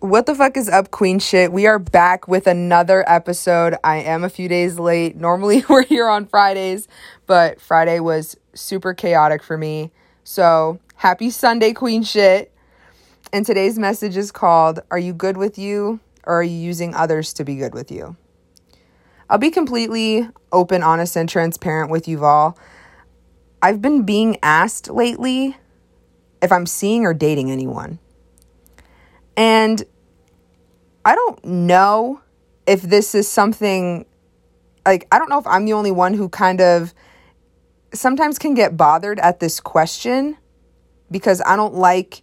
What 0.00 0.26
the 0.26 0.34
fuck 0.36 0.56
is 0.56 0.68
up, 0.68 0.92
Queen 0.92 1.18
shit? 1.18 1.50
We 1.50 1.66
are 1.66 1.80
back 1.80 2.28
with 2.28 2.46
another 2.46 3.02
episode. 3.10 3.74
I 3.82 3.96
am 3.96 4.22
a 4.22 4.28
few 4.28 4.48
days 4.48 4.78
late. 4.78 5.16
Normally, 5.16 5.64
we're 5.68 5.82
here 5.82 6.08
on 6.08 6.26
Fridays, 6.26 6.86
but 7.26 7.60
Friday 7.60 7.98
was 7.98 8.36
super 8.54 8.94
chaotic 8.94 9.42
for 9.42 9.58
me. 9.58 9.90
So, 10.22 10.78
happy 10.94 11.30
Sunday, 11.30 11.72
Queen 11.72 12.04
shit. 12.04 12.54
And 13.32 13.44
today's 13.44 13.76
message 13.76 14.16
is 14.16 14.30
called 14.30 14.78
Are 14.92 15.00
You 15.00 15.12
Good 15.12 15.36
With 15.36 15.58
You 15.58 15.98
or 16.22 16.36
Are 16.36 16.42
You 16.44 16.56
Using 16.56 16.94
Others 16.94 17.32
to 17.32 17.44
Be 17.44 17.56
Good 17.56 17.74
With 17.74 17.90
You? 17.90 18.16
I'll 19.28 19.38
be 19.38 19.50
completely 19.50 20.28
open, 20.52 20.84
honest, 20.84 21.16
and 21.16 21.28
transparent 21.28 21.90
with 21.90 22.06
you 22.06 22.24
all. 22.24 22.56
I've 23.60 23.82
been 23.82 24.04
being 24.04 24.38
asked 24.44 24.88
lately 24.88 25.56
if 26.40 26.52
I'm 26.52 26.66
seeing 26.66 27.04
or 27.04 27.14
dating 27.14 27.50
anyone. 27.50 27.98
And 29.38 29.84
I 31.04 31.14
don't 31.14 31.44
know 31.44 32.20
if 32.66 32.82
this 32.82 33.14
is 33.14 33.28
something 33.28 34.04
like, 34.84 35.06
I 35.12 35.18
don't 35.18 35.30
know 35.30 35.38
if 35.38 35.46
I'm 35.46 35.64
the 35.64 35.74
only 35.74 35.92
one 35.92 36.12
who 36.12 36.28
kind 36.28 36.60
of 36.60 36.92
sometimes 37.94 38.36
can 38.36 38.54
get 38.54 38.76
bothered 38.76 39.20
at 39.20 39.38
this 39.38 39.60
question 39.60 40.36
because 41.08 41.40
I 41.46 41.54
don't 41.54 41.74
like 41.74 42.22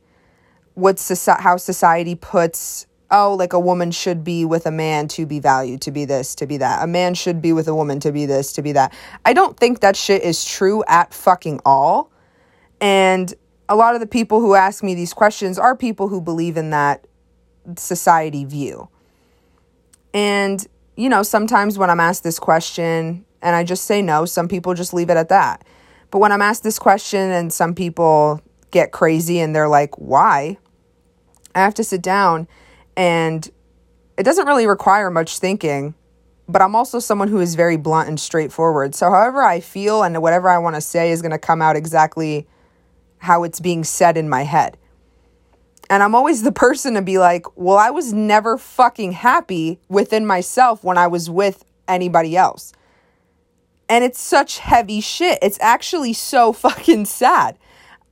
what 0.74 0.98
soci- 0.98 1.40
how 1.40 1.56
society 1.56 2.16
puts 2.16 2.86
oh 3.12 3.34
like 3.34 3.54
a 3.54 3.60
woman 3.60 3.92
should 3.92 4.24
be 4.24 4.44
with 4.44 4.66
a 4.66 4.72
man 4.72 5.08
to 5.08 5.26
be 5.26 5.40
valued 5.40 5.80
to 5.84 5.92
be 5.92 6.04
this 6.04 6.36
to 6.36 6.46
be 6.46 6.58
that. 6.58 6.84
A 6.84 6.88
man 6.88 7.14
should 7.14 7.42
be 7.42 7.54
with 7.54 7.70
a 7.70 7.76
woman 7.76 8.02
to 8.02 8.12
be 8.12 8.26
this 8.26 8.52
to 8.54 8.62
be 8.62 8.74
that. 8.74 8.94
I 9.24 9.32
don't 9.32 9.58
think 9.58 9.80
that 9.80 9.96
shit 9.96 10.22
is 10.22 10.44
true 10.44 10.84
at 10.86 11.14
fucking 11.14 11.62
all. 11.66 12.12
And 12.82 13.34
a 13.68 13.76
lot 13.76 13.96
of 13.96 14.02
the 14.02 14.08
people 14.08 14.40
who 14.40 14.56
ask 14.56 14.84
me 14.84 14.94
these 14.94 15.14
questions 15.14 15.58
are 15.58 15.76
people 15.76 16.08
who 16.08 16.22
believe 16.22 16.58
in 16.58 16.70
that 16.70 17.06
society 17.78 18.46
view. 18.46 18.90
And, 20.14 20.66
you 20.96 21.10
know, 21.10 21.24
sometimes 21.24 21.78
when 21.78 21.90
I'm 21.90 22.00
asked 22.00 22.24
this 22.24 22.40
question 22.40 23.26
and 23.42 23.56
I 23.56 23.64
just 23.64 23.86
say 23.86 24.02
no, 24.02 24.26
some 24.26 24.48
people 24.48 24.74
just 24.74 24.94
leave 24.94 25.10
it 25.10 25.18
at 25.18 25.30
that. 25.30 25.66
But 26.12 26.20
when 26.20 26.32
I'm 26.32 26.42
asked 26.42 26.64
this 26.64 26.80
question 26.80 27.32
and 27.32 27.52
some 27.52 27.74
people 27.74 28.42
get 28.72 28.92
crazy 28.92 29.40
and 29.40 29.56
they're 29.56 29.68
like, 29.68 29.96
why? 29.98 30.58
I 31.54 31.60
have 31.60 31.74
to 31.76 31.84
sit 31.84 32.02
down 32.02 32.48
and 32.96 33.50
it 34.18 34.24
doesn't 34.24 34.46
really 34.46 34.68
require 34.68 35.10
much 35.10 35.40
thinking, 35.40 35.96
but 36.48 36.62
I'm 36.62 36.76
also 36.76 37.00
someone 37.00 37.28
who 37.28 37.40
is 37.40 37.56
very 37.56 37.78
blunt 37.78 38.08
and 38.08 38.20
straightforward. 38.20 38.96
So, 38.96 39.10
however 39.10 39.42
I 39.42 39.60
feel 39.60 40.04
and 40.04 40.22
whatever 40.22 40.50
I 40.50 40.58
want 40.58 40.76
to 40.76 40.82
say 40.82 41.12
is 41.12 41.22
going 41.22 41.32
to 41.32 41.40
come 41.40 41.62
out 41.62 41.76
exactly 41.76 42.48
how 43.26 43.44
it's 43.44 43.60
being 43.60 43.84
said 43.84 44.18
in 44.18 44.30
my 44.30 44.44
head. 44.44 44.78
And 45.90 46.02
I'm 46.02 46.16
always 46.16 46.42
the 46.42 46.52
person 46.52 46.96
to 46.96 47.02
be 47.02 47.18
like, 47.18 47.46
well, 47.58 47.78
I 47.78 47.90
was 47.90 48.14
never 48.14 48.58
fucking 48.58 49.12
happy 49.12 49.80
within 49.88 50.26
myself 50.26 50.84
when 50.84 50.98
I 50.98 51.08
was 51.08 51.30
with 51.30 51.64
anybody 51.88 52.36
else. 52.36 52.74
And 53.88 54.04
it's 54.04 54.20
such 54.20 54.60
heavy 54.60 55.02
shit. 55.02 55.40
It's 55.42 55.60
actually 55.62 56.14
so 56.14 56.54
fucking 56.66 57.06
sad. 57.06 57.58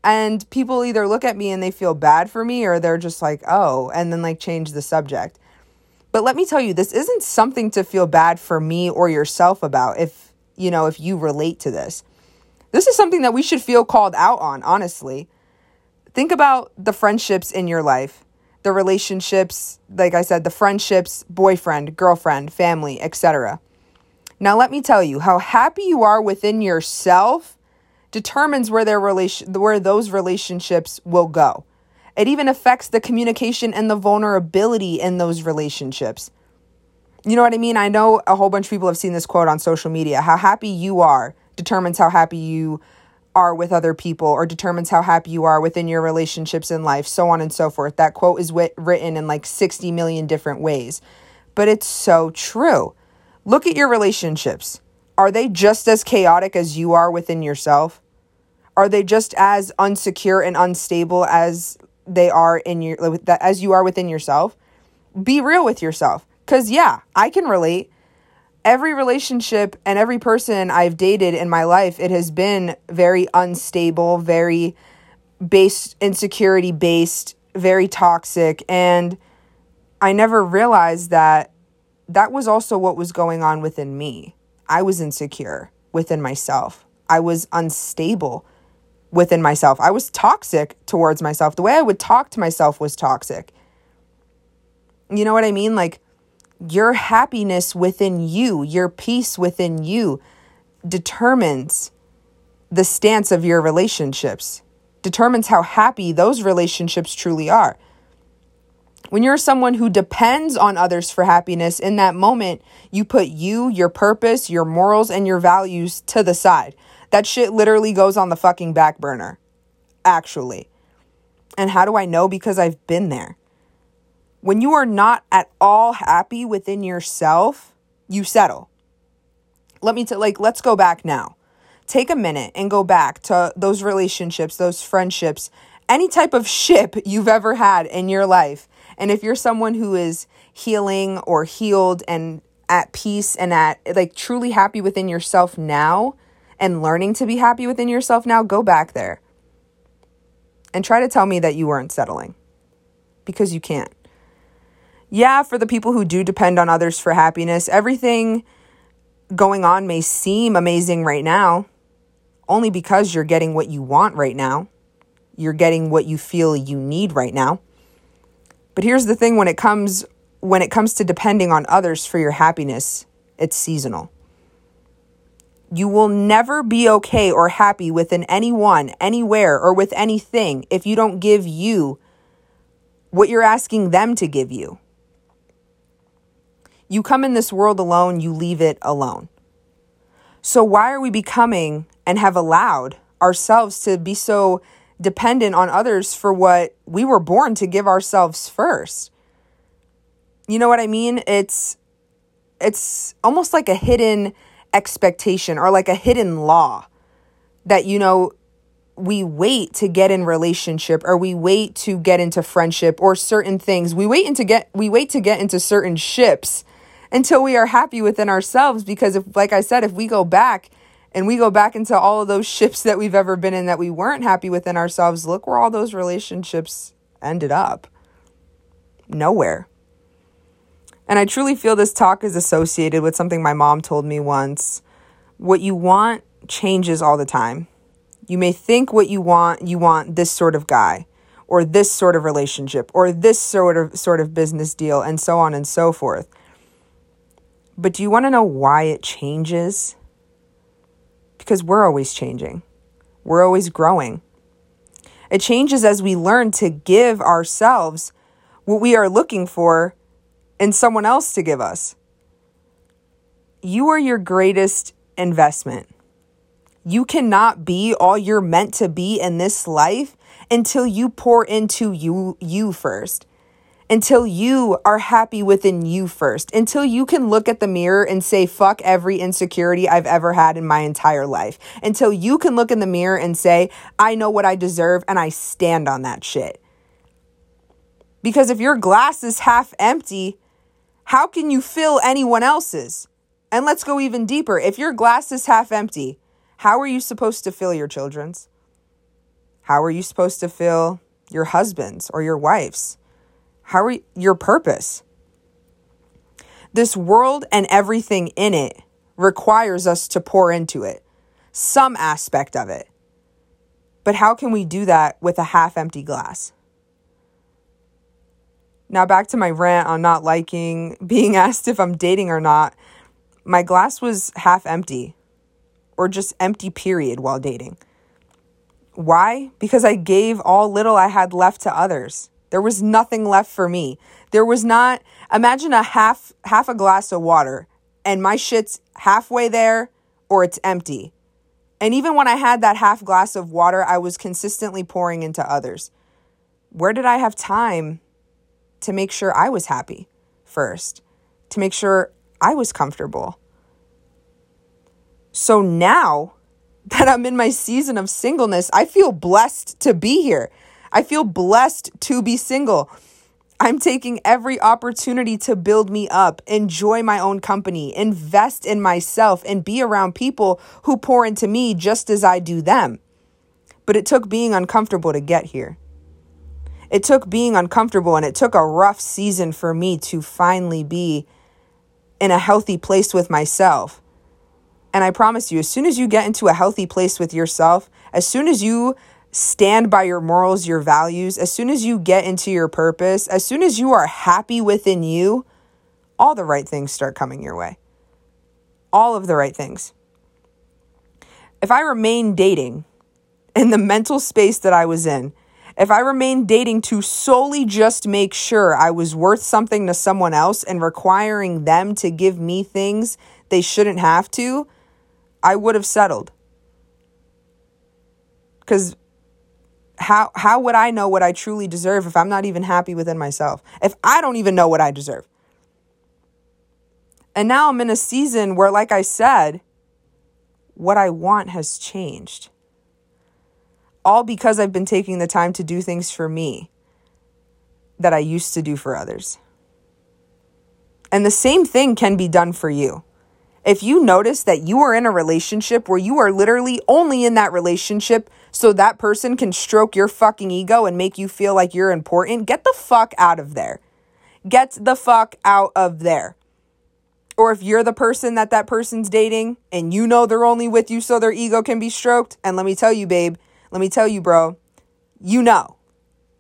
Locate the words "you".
6.60-6.74, 10.56-10.70, 11.00-11.18, 25.04-25.20, 25.84-26.02, 37.24-37.36, 40.70-41.02, 42.38-42.82, 45.32-45.44, 56.78-56.94, 63.62-63.72, 95.10-95.24, 98.28-98.64, 99.84-100.22, 112.90-113.06, 113.28-113.70, 124.60-124.74, 128.10-128.26, 151.56-151.66, 153.54-153.62, 163.68-163.84, 166.06-166.18, 166.56-166.80, 175.72-175.90, 180.88-180.96, 181.46-182.00, 184.52-184.80, 186.94-187.02, 188.20-188.32, 200.48-200.60, 207.86-207.98, 235.62-235.76, 238.28-238.38, 239.10-239.22, 239.68-239.78, 248.04-248.10, 263.62-263.88, 266.86-267.06, 270.86-271.10, 271.94-272.38, 272.40-272.74, 274.26-274.80, 275.86-276.08, 276.84-277.06, 282.12-282.40, 291.52-291.62, 296.88-297.00, 299.92-300.02, 303.92-304.04, 385.52-385.58, 385.98-386.08, 388.62-388.96, 391.84-391.98, 393.80-393.92, 395.02-395.44, 442.70-443.04, 443.82-444.04, 444.68-444.80, 446.00-446.18, 451.18-451.28, 459.94-460.06, 460.92-461.02, 462.94-463.08, 464.08-464.22, 465.20-465.42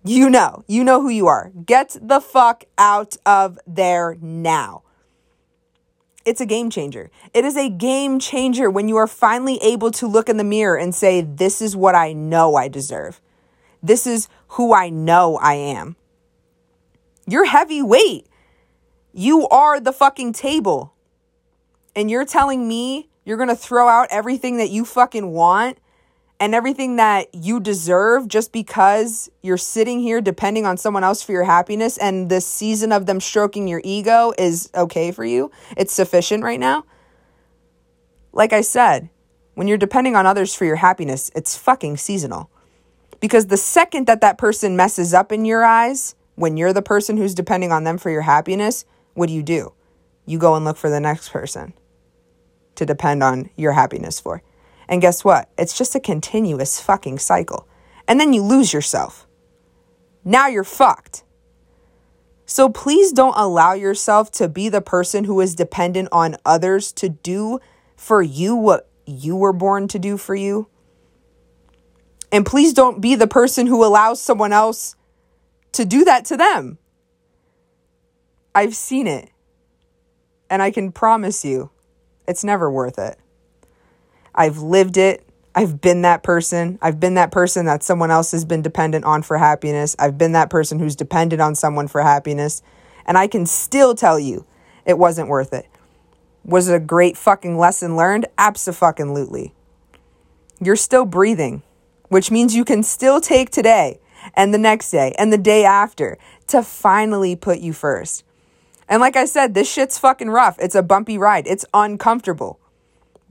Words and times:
You 0.05 0.29
know. 0.29 0.65
You 0.67 0.83
know 0.83 1.01
who 1.01 1.09
you 1.09 1.27
are. 1.27 1.51
Get 1.65 1.95
the 2.01 2.19
fuck 2.19 2.65
out 2.77 3.15
of 3.25 3.57
there 3.65 4.17
now. 4.21 4.83
It's 6.25 6.41
a 6.41 6.45
game 6.45 6.69
changer. 6.69 7.11
It 7.33 7.43
is 7.43 7.57
a 7.57 7.69
game 7.69 8.19
changer 8.19 8.69
when 8.69 8.87
you 8.87 8.95
are 8.95 9.07
finally 9.07 9.57
able 9.61 9.91
to 9.91 10.07
look 10.07 10.29
in 10.29 10.37
the 10.37 10.43
mirror 10.43 10.77
and 10.77 10.95
say, 10.95 11.21
This 11.21 11.61
is 11.61 11.75
what 11.75 11.95
I 11.95 12.13
know 12.13 12.55
I 12.55 12.67
deserve. 12.67 13.19
This 13.81 14.07
is 14.07 14.29
who 14.49 14.73
I 14.73 14.89
know 14.89 15.37
I 15.41 15.55
am. 15.55 15.97
You're 17.27 17.45
heavyweight. 17.45 18.27
You 19.13 19.47
are 19.49 19.79
the 19.79 19.91
fucking 19.91 20.33
table. 20.33 20.93
And 21.95 22.09
you're 22.09 22.25
telling 22.25 22.67
me 22.67 23.09
you're 23.25 23.37
going 23.37 23.49
to 23.49 23.55
throw 23.55 23.87
out 23.87 24.07
everything 24.09 24.57
that 24.57 24.69
you 24.69 24.85
fucking 24.85 25.29
want 25.29 25.77
and 26.39 26.53
everything 26.53 26.97
that 26.97 27.33
you 27.33 27.59
deserve 27.59 28.27
just 28.27 28.51
because 28.51 29.29
you're 29.41 29.57
sitting 29.57 29.99
here 29.99 30.21
depending 30.21 30.65
on 30.65 30.77
someone 30.77 31.03
else 31.03 31.21
for 31.23 31.31
your 31.31 31.43
happiness 31.43 31.97
and 31.97 32.29
the 32.29 32.41
season 32.41 32.91
of 32.91 33.05
them 33.05 33.19
stroking 33.19 33.67
your 33.67 33.81
ego 33.83 34.33
is 34.37 34.69
okay 34.75 35.11
for 35.11 35.23
you, 35.23 35.51
it's 35.77 35.93
sufficient 35.93 36.43
right 36.43 36.59
now. 36.59 36.85
Like 38.31 38.51
I 38.51 38.61
said, 38.61 39.09
when 39.53 39.67
you're 39.67 39.77
depending 39.77 40.15
on 40.15 40.25
others 40.25 40.55
for 40.55 40.65
your 40.65 40.77
happiness, 40.77 41.29
it's 41.35 41.55
fucking 41.55 41.97
seasonal. 41.97 42.49
Because 43.19 43.47
the 43.47 43.57
second 43.57 44.07
that 44.07 44.21
that 44.21 44.37
person 44.37 44.75
messes 44.75 45.13
up 45.13 45.31
in 45.31 45.45
your 45.45 45.63
eyes, 45.63 46.15
when 46.35 46.57
you're 46.57 46.73
the 46.73 46.81
person 46.81 47.15
who's 47.15 47.35
depending 47.35 47.71
on 47.71 47.83
them 47.83 47.97
for 47.97 48.09
your 48.09 48.23
happiness, 48.23 48.85
what 49.13 49.27
do 49.27 49.33
you 49.33 49.43
do? 49.43 49.73
You 50.25 50.39
go 50.39 50.55
and 50.55 50.65
look 50.65 50.77
for 50.77 50.89
the 50.89 50.99
next 50.99 51.29
person 51.29 51.73
to 52.75 52.85
depend 52.85 53.23
on 53.23 53.49
your 53.55 53.73
happiness 53.73 54.19
for. 54.19 54.41
And 54.93 55.01
guess 55.01 55.25
what? 55.25 55.49
It's 55.57 55.75
just 55.75 55.95
a 55.95 55.99
continuous 55.99 56.79
fucking 56.79 57.17
cycle. 57.17 57.67
And 58.07 58.19
then 58.19 58.31
you 58.31 58.43
lose 58.43 58.73
yourself. 58.73 59.25
Now 60.23 60.45
you're 60.45 60.63
fucked. 60.63 61.23
So 62.45 62.69
please 62.69 63.11
don't 63.11 63.33
allow 63.35 63.73
yourself 63.73 64.29
to 64.33 64.47
be 64.47 64.69
the 64.69 64.81
person 64.81 65.23
who 65.23 65.41
is 65.41 65.55
dependent 65.55 66.09
on 66.11 66.37
others 66.45 66.91
to 66.91 67.09
do 67.09 67.59
for 67.95 68.21
you 68.21 68.55
what 68.55 68.87
you 69.07 69.35
were 69.35 69.51
born 69.51 69.87
to 69.87 69.97
do 69.97 70.15
for 70.15 70.35
you. 70.35 70.67
And 72.31 72.45
please 72.45 72.71
don't 72.71 73.01
be 73.01 73.15
the 73.15 73.25
person 73.25 73.65
who 73.65 73.83
allows 73.83 74.21
someone 74.21 74.53
else 74.53 74.95
to 75.71 75.85
do 75.85 76.05
that 76.05 76.23
to 76.25 76.37
them. 76.37 76.77
I've 78.53 78.75
seen 78.75 79.07
it. 79.07 79.31
And 80.51 80.61
I 80.61 80.69
can 80.69 80.91
promise 80.91 81.43
you, 81.43 81.71
it's 82.27 82.43
never 82.43 82.69
worth 82.69 82.99
it. 82.99 83.17
I've 84.35 84.57
lived 84.59 84.97
it. 84.97 85.27
I've 85.55 85.81
been 85.81 86.01
that 86.01 86.23
person. 86.23 86.79
I've 86.81 86.99
been 86.99 87.13
that 87.13 87.31
person 87.31 87.65
that 87.67 87.83
someone 87.83 88.09
else 88.09 88.31
has 88.31 88.43
been 88.43 88.61
dependent 88.61 89.05
on 89.05 89.21
for 89.21 89.37
happiness. 89.37 89.95
I've 89.99 90.17
been 90.17 90.31
that 90.31 90.49
person 90.49 90.79
who's 90.79 90.95
dependent 90.95 91.41
on 91.41 91.53
someone 91.53 91.87
for 91.87 92.01
happiness. 92.01 92.63
And 93.05 93.17
I 93.17 93.27
can 93.27 93.45
still 93.45 93.93
tell 93.93 94.19
you 94.19 94.45
it 94.85 94.97
wasn't 94.97 95.29
worth 95.29 95.53
it. 95.53 95.67
Was 96.43 96.69
it 96.69 96.75
a 96.75 96.79
great 96.79 97.17
fucking 97.17 97.57
lesson 97.57 97.95
learned? 97.95 98.25
Absolutely. 98.37 99.53
You're 100.59 100.75
still 100.75 101.05
breathing, 101.05 101.61
which 102.09 102.31
means 102.31 102.55
you 102.55 102.65
can 102.65 102.83
still 102.83 103.21
take 103.21 103.49
today 103.49 103.99
and 104.35 104.53
the 104.53 104.57
next 104.57 104.91
day 104.91 105.13
and 105.17 105.31
the 105.31 105.37
day 105.37 105.65
after 105.65 106.17
to 106.47 106.63
finally 106.63 107.35
put 107.35 107.59
you 107.59 107.73
first. 107.73 108.23
And 108.89 108.99
like 109.01 109.15
I 109.15 109.25
said, 109.25 109.53
this 109.53 109.71
shit's 109.71 109.97
fucking 109.97 110.29
rough. 110.29 110.57
It's 110.59 110.75
a 110.75 110.83
bumpy 110.83 111.17
ride. 111.17 111.47
It's 111.47 111.65
uncomfortable. 111.73 112.59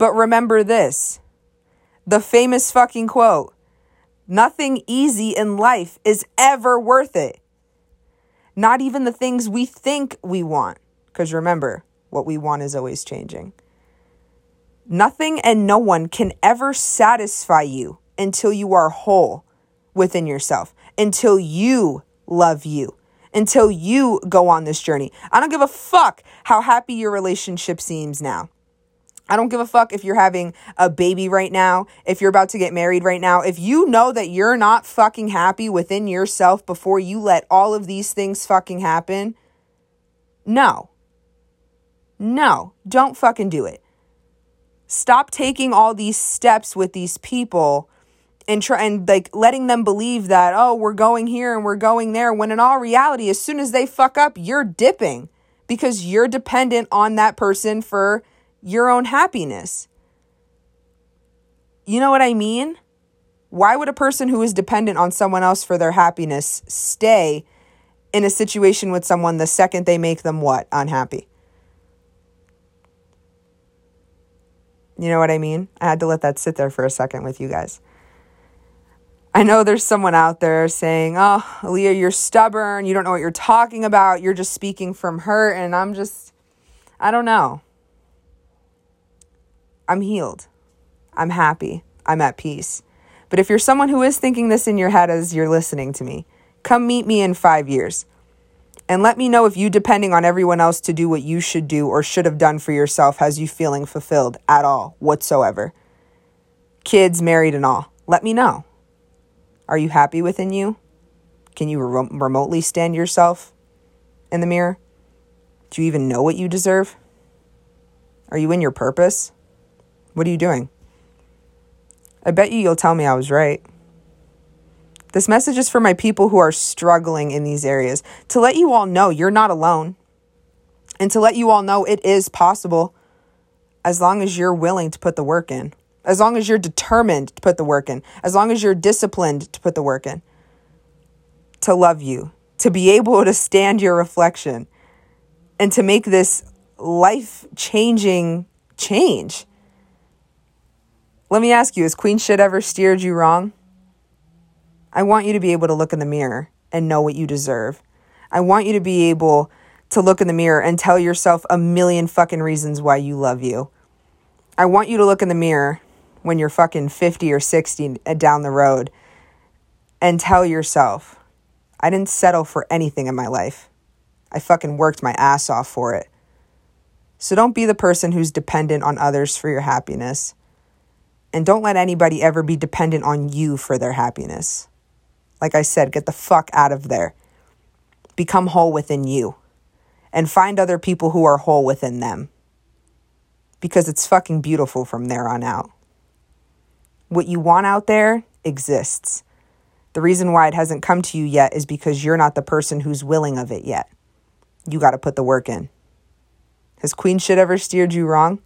But 0.03 0.17
remember 0.17 0.65
this 0.65 1.21
the 2.09 2.19
famous 2.19 2.73
fucking 2.73 3.07
quote 3.07 3.55
Nothing 4.27 4.83
easy 4.89 5.31
in 5.31 5.57
life 5.57 6.01
is 6.05 6.27
ever 6.37 6.77
worth 6.77 7.15
it. 7.15 7.39
Not 8.57 8.81
even 8.81 9.05
the 9.05 9.13
things 9.13 9.49
we 9.49 9.65
think 9.65 10.17
we 10.21 10.43
want. 10.43 10.79
Because 11.07 11.33
remember, 11.33 11.85
what 12.11 12.27
we 12.27 12.37
want 12.37 12.63
is 12.63 12.75
always 12.75 13.05
changing. 13.05 13.53
Nothing 14.89 15.39
and 15.39 15.69
no 15.69 15.79
one 15.79 16.09
can 16.09 16.33
ever 16.43 16.75
satisfy 16.75 17.63
you 17.63 18.01
until 18.19 18.53
you 18.53 18.73
are 18.73 18.89
whole 18.89 19.45
within 19.95 20.27
yourself, 20.27 20.75
until 20.99 21.39
you 21.39 22.03
love 22.27 22.65
you, 22.67 22.97
until 23.33 23.71
you 23.71 24.21
go 24.29 24.49
on 24.49 24.65
this 24.65 24.83
journey. 24.83 25.13
I 25.31 25.39
don't 25.39 25.49
give 25.51 25.61
a 25.61 25.69
fuck 25.69 26.25
how 26.43 26.61
happy 26.61 26.95
your 26.95 27.13
relationship 27.13 27.81
seems 27.81 28.21
now. 28.21 28.49
I 29.33 29.37
don't 29.37 29.49
give 29.49 29.61
a 29.61 29.67
fuck 29.67 29.95
if 29.95 30.05
you're 30.05 30.15
having 30.15 30.53
a 30.77 30.91
baby 30.91 31.27
right 31.27 31.51
now, 31.51 31.87
if 32.05 32.21
you're 32.21 32.29
about 32.29 32.51
to 32.51 32.59
get 32.59 32.75
married 32.75 33.03
right 33.03 33.21
now. 33.21 33.41
If 33.41 33.59
you 33.59 33.87
know 33.87 34.13
that 34.13 34.29
you're 34.29 34.59
not 34.59 34.85
fucking 34.85 35.29
happy 35.29 35.71
within 35.71 36.07
yourself 36.07 36.67
before 36.67 36.99
you 36.99 37.19
let 37.19 37.47
all 37.51 37.73
of 37.73 37.87
these 37.87 38.13
things 38.13 38.45
fucking 38.45 38.81
happen, 38.81 39.35
no. 40.45 40.91
No, 42.19 42.75
don't 42.87 43.17
fucking 43.17 43.49
do 43.49 43.65
it. 43.65 43.83
Stop 44.87 45.31
taking 45.31 45.73
all 45.73 45.95
these 45.95 46.19
steps 46.19 46.77
with 46.77 46.93
these 46.93 47.17
people 47.17 47.89
and 48.47 48.63
try 48.63 48.83
and 48.83 49.09
like 49.09 49.35
letting 49.35 49.67
them 49.67 49.83
believe 49.83 50.29
that, 50.29 50.53
oh, 50.55 50.75
we're 50.75 50.93
going 50.93 51.27
here 51.27 51.55
and 51.55 51.65
we're 51.65 51.77
going 51.77 52.13
there 52.13 52.35
when 52.35 52.51
in 52.51 52.61
all 52.61 52.79
reality, 52.79 53.31
as 53.31 53.41
soon 53.41 53.59
as 53.59 53.73
they 53.73 53.87
fuck 53.87 54.19
up, 54.19 54.35
you're 54.37 54.63
dipping 54.63 55.31
because 55.67 56.05
you're 56.05 56.29
dependent 56.29 56.87
on 56.93 57.15
that 57.15 57.35
person 57.39 57.81
for 57.81 58.23
your 58.63 58.89
own 58.89 59.05
happiness. 59.07 59.89
You 61.85 62.01
know 62.01 62.11
what 62.11 62.23
I 62.23 62.35
mean? 62.35 62.79
Why 63.51 63.77
would 63.77 63.89
a 63.89 63.93
person 63.93 64.29
who 64.29 64.41
is 64.43 64.55
dependent 64.55 64.97
on 64.97 65.11
someone 65.11 65.43
else 65.43 65.63
for 65.65 65.77
their 65.77 65.93
happiness 65.93 66.63
stay 66.67 67.45
in 68.13 68.25
a 68.25 68.31
situation 68.31 68.93
with 68.93 69.05
someone 69.05 69.37
the 69.37 69.47
second 69.47 69.85
they 69.85 69.99
make 69.99 70.23
them 70.23 70.41
what? 70.41 70.69
Unhappy. 70.73 71.29
You 74.99 75.09
know 75.09 75.19
what 75.19 75.31
I 75.31 75.39
mean? 75.39 75.69
I 75.81 75.87
had 75.87 76.01
to 76.01 76.07
let 76.07 76.21
that 76.21 76.39
sit 76.39 76.57
there 76.57 76.71
for 76.71 76.85
a 76.85 76.91
second 76.91 77.25
with 77.25 77.41
you 77.41 77.49
guys. 77.49 77.81
I 79.35 79.43
know 79.43 79.65
there's 79.65 79.83
someone 79.83 80.15
out 80.15 80.41
there 80.41 80.69
saying, 80.69 81.17
Oh, 81.19 81.45
Leah, 81.65 81.93
you're 81.93 82.11
stubborn. 82.11 82.85
You 82.85 82.95
don't 82.95 83.03
know 83.03 83.11
what 83.11 83.21
you're 83.21 83.31
talking 83.31 83.85
about. 83.85 84.21
You're 84.21 84.35
just 84.35 84.53
speaking 84.53 84.93
from 84.95 85.21
hurt. 85.21 85.55
And 85.55 85.75
I'm 85.75 85.95
just, 85.95 86.33
I 87.01 87.11
don't 87.11 87.25
know. 87.25 87.63
I'm 89.89 90.01
healed. 90.01 90.47
I'm 91.15 91.31
happy. 91.31 91.85
I'm 92.07 92.21
at 92.21 92.37
peace. 92.37 92.83
But 93.29 93.39
if 93.39 93.49
you're 93.49 93.59
someone 93.59 93.89
who 93.89 94.03
is 94.03 94.19
thinking 94.19 94.49
this 94.49 94.67
in 94.69 94.79
your 94.79 94.91
head 94.91 95.11
as 95.11 95.35
you're 95.35 95.49
listening 95.49 95.93
to 95.95 96.05
me, 96.05 96.27
come 96.63 96.87
meet 96.87 97.07
me 97.07 97.21
in 97.21 97.35
five 97.35 97.69
years 97.69 98.07
and 98.89 99.03
let 99.03 99.17
me 99.17 99.29
know 99.29 99.47
if 99.47 99.57
you 99.57 99.71
depending 99.71 100.13
on 100.13 100.25
everyone 100.25 100.61
else 100.61 100.81
to 100.83 100.93
do 100.93 101.09
what 101.09 101.23
you 101.23 101.41
should 101.41 101.67
do 101.67 101.89
or 101.89 102.03
should 102.03 102.27
have 102.27 102.39
done 102.39 102.59
for 102.59 102.73
yourself 102.73 103.19
has 103.19 103.39
you 103.39 103.49
feeling 103.49 103.87
fulfilled 103.87 104.37
at 104.49 104.65
all 104.65 104.97
whatsoever. 104.99 105.73
Kids, 106.85 107.23
married, 107.23 107.55
and 107.55 107.65
all. 107.65 107.93
Let 108.07 108.25
me 108.25 108.35
know. 108.35 108.65
Are 109.69 109.79
you 109.79 109.89
happy 109.89 110.21
within 110.21 110.53
you? 110.53 110.77
Can 111.55 111.69
you 111.69 111.81
re- 111.81 112.09
remotely 112.11 112.61
stand 112.61 112.95
yourself 112.95 113.53
in 114.31 114.41
the 114.41 114.47
mirror? 114.47 114.79
Do 115.71 115.81
you 115.81 115.89
even 115.89 116.09
know 116.09 116.23
what 116.23 116.37
you 116.37 116.49
deserve? 116.49 116.97
Are 118.29 118.39
you 118.39 118.51
in 118.53 118.61
your 118.61 118.73
purpose? 118.73 119.33
What 120.15 120.27
are 120.27 120.31
you 120.31 120.37
doing? 120.37 120.69
I 122.25 122.31
bet 122.31 122.53
you 122.53 122.59
you'll 122.59 122.77
tell 122.77 122.95
me 122.95 123.07
I 123.07 123.15
was 123.15 123.31
right. 123.31 123.63
This 125.13 125.29
message 125.29 125.59
is 125.59 125.69
for 125.69 125.81
my 125.81 125.93
people 125.93 126.31
who 126.31 126.39
are 126.39 126.53
struggling 126.53 127.31
in 127.31 127.45
these 127.45 127.65
areas 127.65 128.03
to 128.29 128.41
let 128.41 128.57
you 128.57 128.73
all 128.73 128.87
know 128.87 129.11
you're 129.11 129.31
not 129.31 129.51
alone 129.51 129.97
and 130.99 131.11
to 131.11 131.21
let 131.21 131.37
you 131.37 131.51
all 131.51 131.63
know 131.63 131.85
it 131.85 132.03
is 132.05 132.29
possible 132.29 132.95
as 133.85 134.01
long 134.01 134.23
as 134.23 134.39
you're 134.39 134.55
willing 134.55 134.91
to 134.91 134.99
put 134.99 135.17
the 135.17 135.25
work 135.25 135.51
in, 135.51 135.75
as 136.05 136.21
long 136.21 136.37
as 136.37 136.49
you're 136.49 136.59
determined 136.59 137.29
to 137.35 137.43
put 137.43 137.57
the 137.57 137.65
work 137.65 137.91
in, 137.91 138.03
as 138.23 138.35
long 138.35 138.51
as 138.51 138.63
you're 138.63 138.75
disciplined 138.75 139.53
to 139.53 139.61
put 139.61 139.75
the 139.75 139.83
work 139.83 140.07
in, 140.07 140.23
to 141.61 141.75
love 141.75 142.01
you, 142.01 142.31
to 142.59 142.71
be 142.71 142.91
able 142.91 143.25
to 143.25 143.35
stand 143.35 143.83
your 143.83 143.97
reflection, 143.97 144.67
and 145.59 145.73
to 145.73 145.83
make 145.83 146.05
this 146.05 146.45
life 146.79 147.45
changing 147.57 148.47
change. 148.77 149.45
Let 151.33 151.41
me 151.41 151.51
ask 151.51 151.79
you, 151.79 151.85
has 151.85 151.95
queen 151.95 152.19
shit 152.19 152.41
ever 152.41 152.61
steered 152.61 153.01
you 153.01 153.15
wrong? 153.15 153.55
I 154.93 155.03
want 155.03 155.25
you 155.25 155.33
to 155.33 155.41
be 155.41 155.53
able 155.53 155.67
to 155.67 155.73
look 155.73 155.95
in 155.95 155.99
the 155.99 156.05
mirror 156.05 156.51
and 156.71 156.87
know 156.87 157.01
what 157.01 157.15
you 157.15 157.27
deserve. 157.27 157.81
I 158.31 158.41
want 158.41 158.67
you 158.67 158.75
to 158.75 158.81
be 158.81 159.09
able 159.09 159.51
to 159.89 160.03
look 160.03 160.21
in 160.21 160.27
the 160.27 160.35
mirror 160.35 160.61
and 160.61 160.79
tell 160.79 160.99
yourself 160.99 161.47
a 161.49 161.57
million 161.57 162.07
fucking 162.07 162.43
reasons 162.43 162.83
why 162.83 162.97
you 162.97 163.17
love 163.17 163.43
you. 163.43 163.71
I 164.59 164.67
want 164.67 164.91
you 164.91 164.99
to 164.99 165.07
look 165.07 165.23
in 165.23 165.31
the 165.31 165.35
mirror 165.35 165.81
when 166.21 166.39
you're 166.39 166.51
fucking 166.51 166.91
50 166.91 167.33
or 167.33 167.41
60 167.41 167.97
uh, 168.05 168.13
down 168.13 168.43
the 168.43 168.51
road 168.51 168.91
and 170.03 170.21
tell 170.21 170.45
yourself, 170.45 171.19
I 171.81 171.89
didn't 171.89 172.11
settle 172.11 172.45
for 172.45 172.67
anything 172.69 173.07
in 173.07 173.15
my 173.15 173.29
life. 173.29 173.71
I 174.31 174.39
fucking 174.39 174.77
worked 174.77 175.03
my 175.03 175.13
ass 175.13 175.49
off 175.49 175.67
for 175.67 175.95
it. 175.95 176.11
So 177.17 177.35
don't 177.35 177.55
be 177.55 177.65
the 177.65 177.75
person 177.75 178.13
who's 178.13 178.31
dependent 178.31 178.85
on 178.85 178.99
others 178.99 179.39
for 179.39 179.49
your 179.49 179.63
happiness. 179.63 180.35
And 181.33 181.47
don't 181.47 181.63
let 181.63 181.77
anybody 181.77 182.23
ever 182.23 182.43
be 182.43 182.57
dependent 182.57 183.05
on 183.05 183.31
you 183.31 183.57
for 183.57 183.79
their 183.79 183.93
happiness. 183.93 184.69
Like 185.41 185.55
I 185.55 185.63
said, 185.63 185.93
get 185.93 186.07
the 186.07 186.13
fuck 186.13 186.51
out 186.53 186.73
of 186.73 186.89
there. 186.89 187.15
Become 188.17 188.49
whole 188.49 188.73
within 188.73 189.05
you. 189.05 189.37
And 190.13 190.31
find 190.31 190.61
other 190.61 190.79
people 190.79 191.11
who 191.11 191.25
are 191.25 191.39
whole 191.39 191.65
within 191.65 192.01
them. 192.01 192.29
Because 193.61 193.89
it's 193.89 194.07
fucking 194.07 194.43
beautiful 194.43 194.85
from 194.85 195.07
there 195.07 195.29
on 195.29 195.43
out. 195.43 195.71
What 197.09 197.27
you 197.27 197.41
want 197.41 197.67
out 197.67 197.87
there 197.87 198.25
exists. 198.45 199.25
The 199.95 200.01
reason 200.01 200.33
why 200.33 200.49
it 200.49 200.55
hasn't 200.55 200.83
come 200.83 201.03
to 201.03 201.19
you 201.19 201.25
yet 201.25 201.55
is 201.55 201.67
because 201.67 202.05
you're 202.05 202.17
not 202.17 202.35
the 202.35 202.43
person 202.43 202.81
who's 202.81 203.05
willing 203.05 203.39
of 203.39 203.51
it 203.51 203.65
yet. 203.65 203.89
You 204.67 204.79
got 204.79 204.93
to 204.93 204.99
put 204.99 205.17
the 205.17 205.23
work 205.23 205.49
in. 205.49 205.69
Has 206.81 206.95
queen 206.95 207.19
shit 207.19 207.39
ever 207.39 207.59
steered 207.59 207.93
you 207.93 208.07
wrong? 208.07 208.41